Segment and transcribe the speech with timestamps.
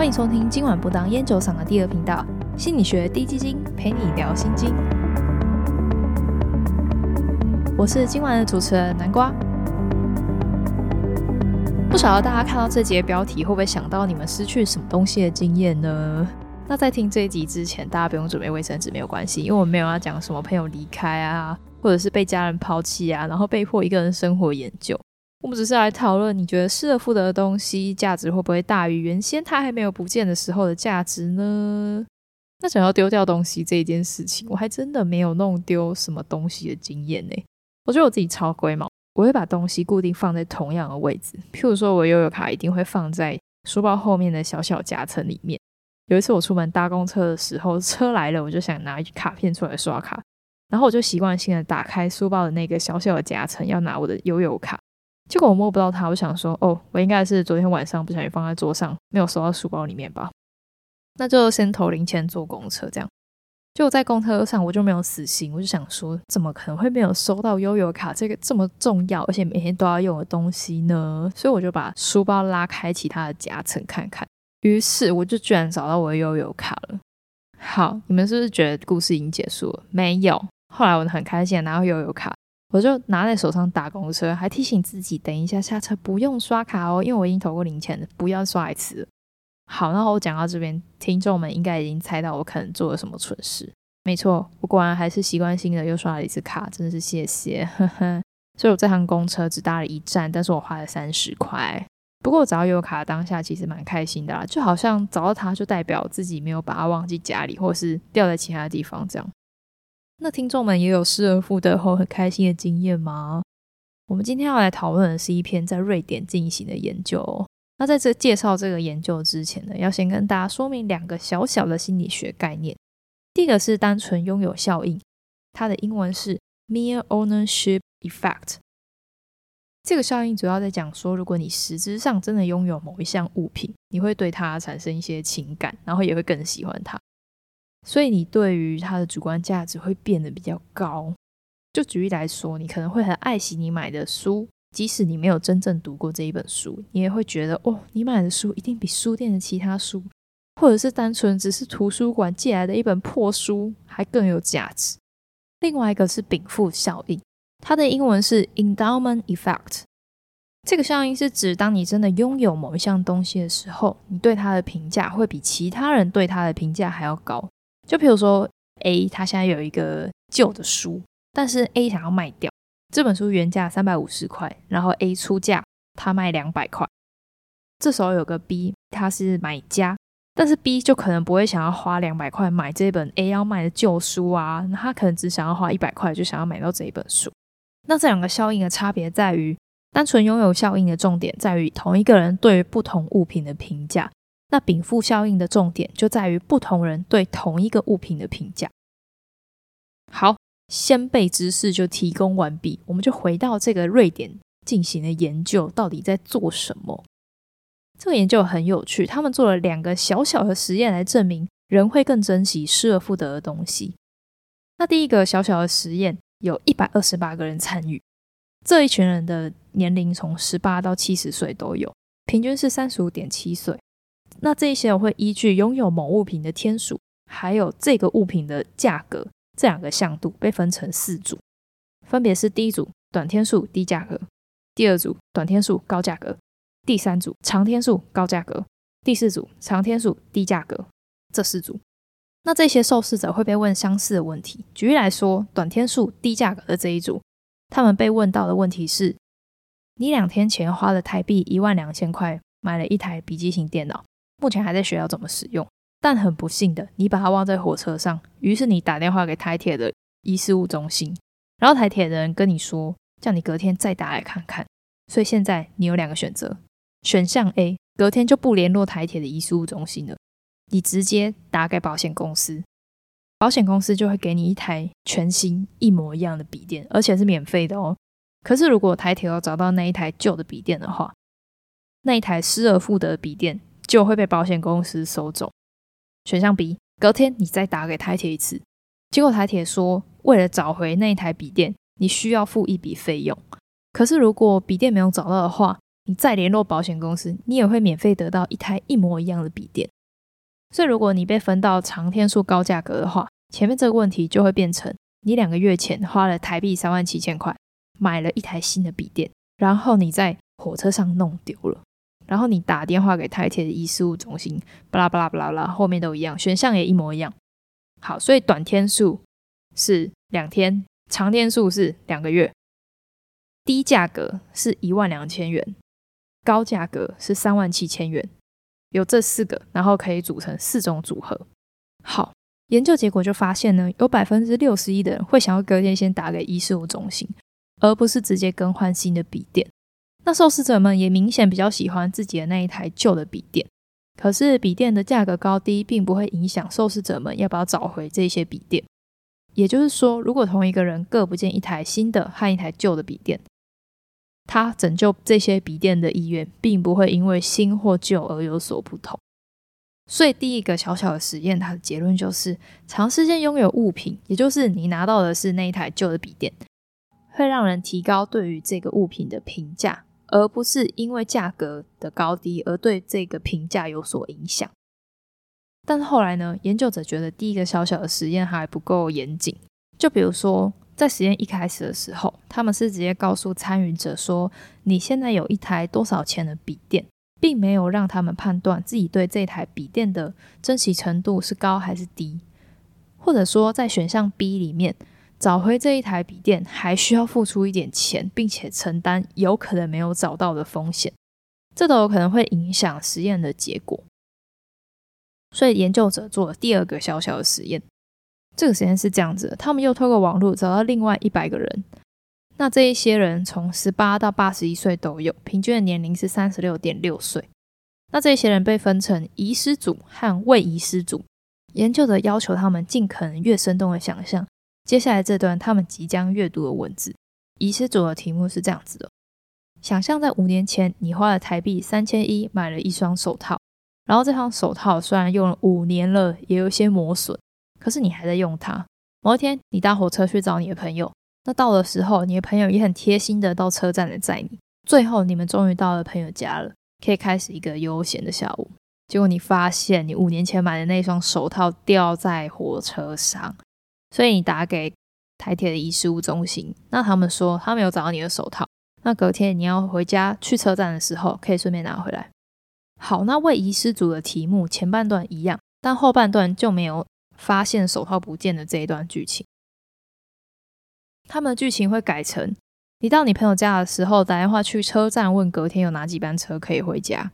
[0.00, 2.24] 欢迎收听今晚不当烟酒嗓的第二频道
[2.56, 4.74] 心理学低基金，陪你聊心经。
[7.76, 9.30] 我是今晚的主持人南瓜。
[11.90, 16.26] 不晓得大家看到这节标题，会不会想到你们失去什么东西的经验呢？
[16.66, 24.98] 那在听这一集之前，大家不用准备卫生纸，没有关系，因为我们没有要讲什么朋友离开啊，或者是被家人抛弃啊，然后被迫一个人生活研究。
[25.40, 32.06] 我们只是来讨论，你觉得失而复得的东西价值会不会大于原先它还没有不见的时候的价值呢？
[32.62, 37.34] 那想要丢掉东西这一件事情，我还真的没有弄丢什么东西的经验呢。
[37.86, 41.38] 我觉得我自己超龟毛，我会把东西固定放在同样的位置。
[41.50, 45.58] 譬如说，我悠游卡一定会放在书包后面的小小夹层里面。
[46.08, 50.22] 有一次我出门搭公车的时候，车来了，我就想拿卡片出来刷卡，
[50.68, 54.78] 然后我就习惯性的打开书包的那个小小的夹层，要拿我的悠游卡。
[55.30, 60.28] 结果我摸不到它，我想说，哦，我应该是昨天晚上不小心放在桌上，没有收到书包里面吧？
[61.20, 63.08] 那就先投零钱坐公车，这样。
[63.74, 71.30] 就在公车上，我就没有死心，我就想说，怎么可能会没有收到悠游卡这个这么重要，而且每天都要用的东西呢？
[71.36, 74.26] 所以我就把书包拉开其他的夹层看看，
[74.62, 76.98] 于是我就居然找到我的悠游卡了。
[77.56, 79.84] 好，你们是不是觉得故事已经结束了？
[79.90, 80.44] 没有。
[80.74, 82.34] 后来我很开心拿到悠游卡。
[82.70, 89.06] 我就拿在手上打公车，还提醒自己等一下下车不用刷卡哦，因为我已经投过零钱了，不要刷一次。
[89.66, 93.72] 好，然后我讲到这边，听众们应该已经猜到我可能做了什么蠢事。
[94.04, 97.64] 没错，我果然还是习惯性的又刷了一次卡，真的是谢谢。
[97.76, 98.22] 呵呵。
[98.58, 101.84] 所以我这趟公车只搭了一站，但是我花了三十块。
[102.22, 109.26] 不过找到有卡当下其实蛮开心的啦，就好像找到它就代表自己没有把它忘记家里，或是掉在其他地方这样。
[110.22, 113.42] 那听众们也有失而复得后很开心的经验吗？
[114.06, 117.46] 我们今天要来讨论的是一篇在瑞典进行的研究。
[117.78, 122.76] 那在这介绍这个研究之前呢，要先跟大家说明两个小小的心理学概念。
[123.32, 125.00] 第一个是单纯拥有效应，
[125.52, 128.56] 它的英文是 mere ownership effect。
[129.82, 137.00] 这个效应主要在讲说，如果你实质上真的拥有某一项物品，你会对它产生一些情感，然后也会更喜欢它。
[137.86, 141.12] 所以你对于它的主观价值会变得比较高。
[141.72, 150.02] 就举例来说，你可能会很爱惜你买的书，即使你没有真正读过这一本书，你也会觉得哦，你买的书一定比书店的其他书，
[150.60, 154.98] 或者是单纯只是图书馆借来的一本破书还更有价值。
[155.60, 157.20] 另外一个是禀赋效应，
[157.64, 159.82] 它的英文是 endowment effect。
[160.66, 167.48] 这个效应是指，当你真的拥有某一项东西的时候，你对它的评价会比其他人对它的评价还要高。
[167.90, 168.48] 就比如说
[168.82, 171.02] ，A 他现在有一个旧的书，
[171.32, 172.48] 但是 A 想要卖掉
[172.94, 175.60] 这本书，原价三百五十块，然后 A 出价
[175.94, 176.86] 他卖两百块。
[177.80, 179.96] 这时候有个 B，他是买家，
[180.36, 187.32] 但是 B 就可能不会想要花两百块买这本 A 要卖的旧书啊，他可能只想要花一百块就想要买到这一本书。
[187.88, 189.58] 那这两个效应的差别在于，
[189.90, 194.08] 单纯拥有效应的重点在于同一个人对于不同物品的评价。
[194.50, 198.68] 那禀赋效应的重点就在于不同人对同一个物品的评价。
[200.12, 200.36] 好，
[200.68, 207.04] 先辈知识就提供完毕，我们就回到这个瑞典进行的研究，到底在做什么？
[207.98, 213.94] 这个研究很有趣，他们做了两个小小的实验来证明人会更珍惜失而复得的东西。
[214.78, 218.02] 那第一个小小的实验，有一百二十八个人参与，
[218.66, 221.94] 这一群人的年龄从十八到七十岁都有，
[222.24, 223.78] 平均是三十五点七岁。
[224.42, 226.98] 那这一些我会依据拥有某物品的天数，
[227.30, 229.26] 还有这个物品的价格
[229.56, 231.38] 这两个向度被分成四组，
[232.06, 234.20] 分别是第一组短天数低价格，
[234.74, 236.38] 第二组短天数高价格，
[236.86, 238.64] 第三组长天数高价格，
[239.04, 240.86] 第四组长天数低价格。
[241.32, 241.78] 这四组，
[242.42, 244.64] 那这些受试者会被问相似的问题。
[244.74, 247.22] 举例来说，短天数低价格的这一组，
[247.68, 249.14] 他们被问到的问题是：
[249.94, 254.02] 你两天前花了台币一万两千块买了一台笔记型电脑。
[254.40, 255.66] 目前还在学要怎么使用，
[256.00, 258.18] 但很不幸的，你把它忘在火车上。
[258.40, 259.92] 于是你打电话给台铁的
[260.22, 261.16] 遗失物中心，
[261.58, 264.66] 然后台铁的人跟你说，叫你隔天再打来看看。
[265.08, 266.56] 所以现在你有两个选择：
[267.02, 270.16] 选项 A，隔天就不联络台铁的遗失物中心了，
[270.70, 272.62] 你直接打给保险公司，
[273.38, 277.96] 保险公司就会给你一台全新一模一样的笔电，而且是免费的哦。
[278.42, 281.12] 可是如果台铁要找到那一台旧的笔电的话，
[282.02, 283.60] 那一台失而复得的笔电。
[283.90, 285.50] 就会被保险公司收走。
[286.24, 288.62] 选项 B，隔天你再打给台铁一次，
[289.10, 293.36] 结果台铁说，为了找回那一台笔电，你需要付一笔费用。
[293.92, 299.90] 可是如果笔电没有找到的话，你再联络保险公司，你也会免费得到一台一模一样的笔电。
[300.72, 307.56] 所以，如果你被分到长天数高价格的话，前面这个问题就会变成你两个月前花了台币三万七千块
[307.98, 311.82] 买了一台新的笔电，然后你在火车上弄丢了，
[312.30, 317.34] 然后你打电话给台铁的遗失物中心，巴拉巴拉巴拉拉，后面都一样，选项也一模一样。
[318.00, 319.20] 好，所以短天数
[319.74, 322.52] 是两天，长天数是两个月，
[323.64, 325.74] 低价格是一万两千元。
[326.44, 328.26] 高价格是三万七千元，
[328.90, 331.38] 有这四个，然后可以组成四种组合。
[332.04, 332.32] 好，
[332.68, 337.28] 研究结果就发现呢，有百分之六十一的人会想要隔天先打给医事务中心，
[337.80, 339.68] 而不是直接更换新的笔电。
[340.24, 343.66] 那受试者们也明显比较喜欢自己的那一台旧的笔电。
[344.20, 348.84] 可是笔电的价格高低，并不会影响受试者们要不要找回这些笔电。
[349.54, 353.40] 也就是说，如果同一个人各不见一台新的和一台旧的笔电。
[354.46, 359.16] 他拯救这些笔电的意愿，并不会因为新或旧而有所不同。
[360.08, 362.58] 所以，第一个小小的实验，它的结论就是：
[362.88, 366.52] 长时间拥有物品，也就是你拿到的是那一台旧的笔电，
[367.30, 374.68] 会让人提高对于这个物品的评价，而不是因为价格的高低而对这个评价有所影响。
[375.86, 379.56] 但是后来呢，研究者觉得第一个小小的实验还不够严谨。
[379.98, 380.72] 就比如说。
[380.96, 384.52] 在实验一开始的时候，他们是直接告诉参与者说
[384.84, 387.06] ：“你现在有一台多少钱的笔电，
[387.40, 392.40] 并没有让他们判断自己对这台笔电的珍惜程度是高还是低，
[393.16, 394.94] 或者说在选项 B 里面
[395.40, 401.10] 找回这一台笔电还需要付出一点钱，并且承担有可能没有找到的风险，
[401.74, 403.98] 这都有可能会影响实验的结果。
[405.52, 407.82] 所以研究者做了第二个小小的实验。
[408.54, 411.84] 这个实验是这样子，他们又透过网络找到另外一百个人，
[412.58, 417.48] 那这一些人从十八到八十一岁都有，平均的年龄是三十六点六岁。
[418.12, 421.24] 那这些人被分成遗失组和未遗失组，
[421.72, 424.46] 研究者要求他们尽可能越生动的想象
[424.84, 427.14] 接下来这段他们即将阅读的文字。
[427.58, 429.10] 遗失组的题目是这样子的：
[429.82, 433.58] 想象在五年前，你花了台币三千一买了一双手套，
[434.06, 437.38] 然后这双手套虽然用了五年了，也有些磨损。
[437.78, 438.84] 可是你还在用它。
[439.22, 441.12] 某一天，你搭火车去找你的朋友，
[441.44, 444.58] 那到的时候，你的朋友也很贴心的到车站来载你。
[444.88, 446.72] 最后，你们终于到了朋友家了，
[447.04, 448.70] 可以开始一个悠闲的下午。
[449.06, 453.54] 结果你发现，你五年前买的那双手套掉在火车上，
[454.10, 454.92] 所以你打给
[455.38, 458.66] 台铁的遗失物中心，那他们说他没有找到你的手套。
[459.02, 462.30] 那隔天你要回家去车站的时候，可以顺便拿回来。
[462.98, 467.06] 好，那为遗失组的题目前半段一样，但后半段就没有。
[467.36, 469.46] 发现手套不见的这一段剧情，
[471.26, 472.54] 他们的剧情会改成：
[472.98, 477.32] 你到你朋友家的时候，打电话去车站问隔天有哪几班车可以回家。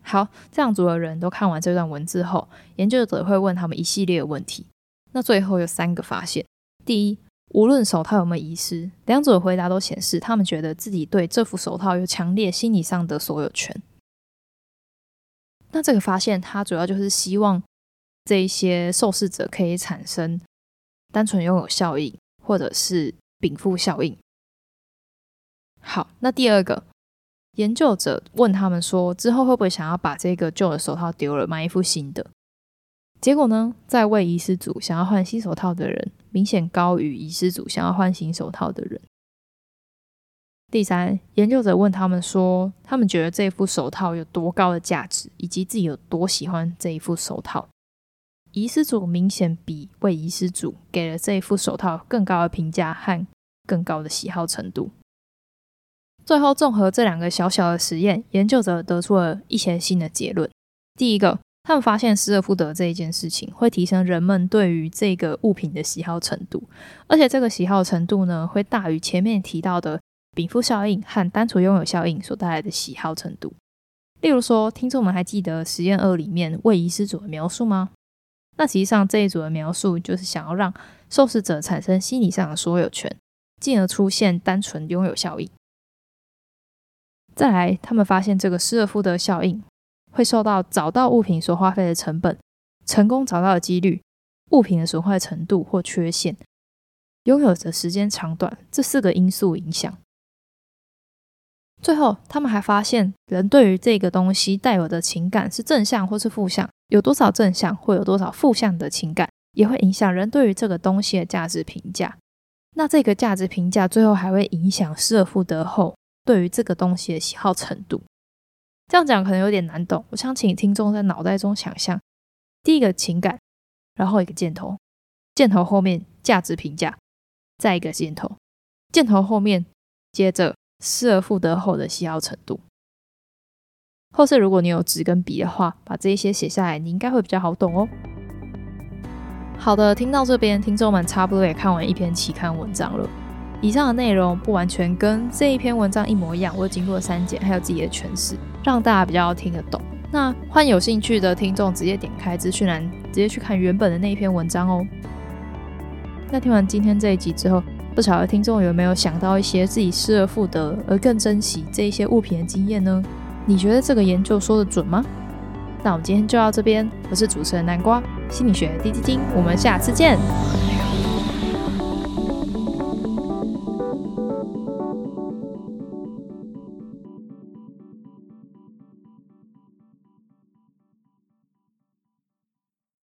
[0.00, 4.64] 好，这样组的人都看完这段文字后，研究者会问他们一系列的问题。
[5.12, 6.44] 那最后有三个发现：
[6.84, 7.18] 第一，
[7.50, 13.80] 无论手套有没有遗失，两组的回答都显示他们觉得自己对这副手套有强烈心理上的所有权。
[15.72, 17.62] 那这个发现，它主要就是希望。
[18.24, 20.40] 这一些受试者可以产生
[21.12, 24.16] 单纯拥有效应，或者是禀赋效应。
[25.80, 26.84] 好，那第二个
[27.56, 32.24] 研究者问他们说，之后会不会想要把这个旧的手套丢了，买一副新的？
[33.22, 39.00] 结果呢，在为遗失组想要换新手套的人，明显高于遗失组想要换新手套的人。
[40.72, 47.68] 第三，研究者问他们说，他们觉得这副手套有多高的价值，以及自己有多喜欢这一副手套。
[48.50, 53.24] 遗失组明显比未遗失组给了这一副手套更高的评价和
[53.68, 54.90] 更高的喜好程度。
[56.26, 60.50] 最后，综合这两个小小的实验，研究者得出了一些新的结论。
[60.98, 66.62] 第一个，他们发现失而复得这一件事情会提升人们对于这个物品的喜好程度，
[67.06, 70.00] 而且这个喜好程度呢，会大于前面提到的
[70.34, 73.52] 禀赋效应和单纯拥有效应所带来的喜好程度。
[74.20, 77.90] 例如说，听众们还记得实验二里面未遗失组的描述吗？
[78.56, 80.72] 那实际上这一组的描述就是想要让
[81.08, 83.16] 受试者产生心理上的所有权，
[83.60, 85.48] 进而出现单纯拥有效应。
[87.34, 89.62] 再来，他们发现这个失而复得效应
[90.12, 92.38] 会受到找到物品所花费的成本、
[92.86, 94.00] 成功找到的几率、
[94.50, 96.36] 物品的损坏程度或缺陷、
[97.24, 99.92] 拥有的时间长短这四个因素影响。
[101.82, 112.16] 最后，他们还发现，人对于这个东西带有的情感是正向或是负向，有多少正向或有多少负向的情感，也会影响人对于这个东西的价值评价。
[112.76, 118.00] 那这个价值评价最后还会影响失而复得后对于这个东西的喜好程度。
[118.88, 121.98] 这样讲可能有点难懂，我想请听众在脑袋中想象：
[122.62, 123.38] 第一个情感，
[123.94, 124.78] 然后一个箭头，
[125.34, 126.98] 箭头后面价值评价，
[127.58, 128.36] 再一个箭头，
[128.92, 129.64] 箭头后面
[130.12, 132.60] 接着失而复得后的喜好程度。
[134.14, 137.88] 后世如果你有纸跟笔的话，把这一些写下来，你应该会比较好懂哦。
[139.58, 143.08] 好的，听到这边，听众们差不多也看完一篇期刊文章了。
[143.62, 149.80] 以上的内容不完全跟这一篇文章一模一样，我经过删减，还有自己的诠释，让大家比较听得懂。
[150.10, 154.84] 那欢有兴趣的听众直接点开资讯栏，直接去看原本的那一篇文章哦。
[156.28, 157.62] 那听完今天这一集之后，
[157.94, 163.00] 不晓得听众有没有想到一些自己失而复得而更珍惜这一些物品的经验呢？
[163.46, 165.04] 你觉得这个研究说的准吗？
[165.84, 170.18] 那我们今天就到这边，我是主持人南瓜心理学滴滴丁，我们下次见。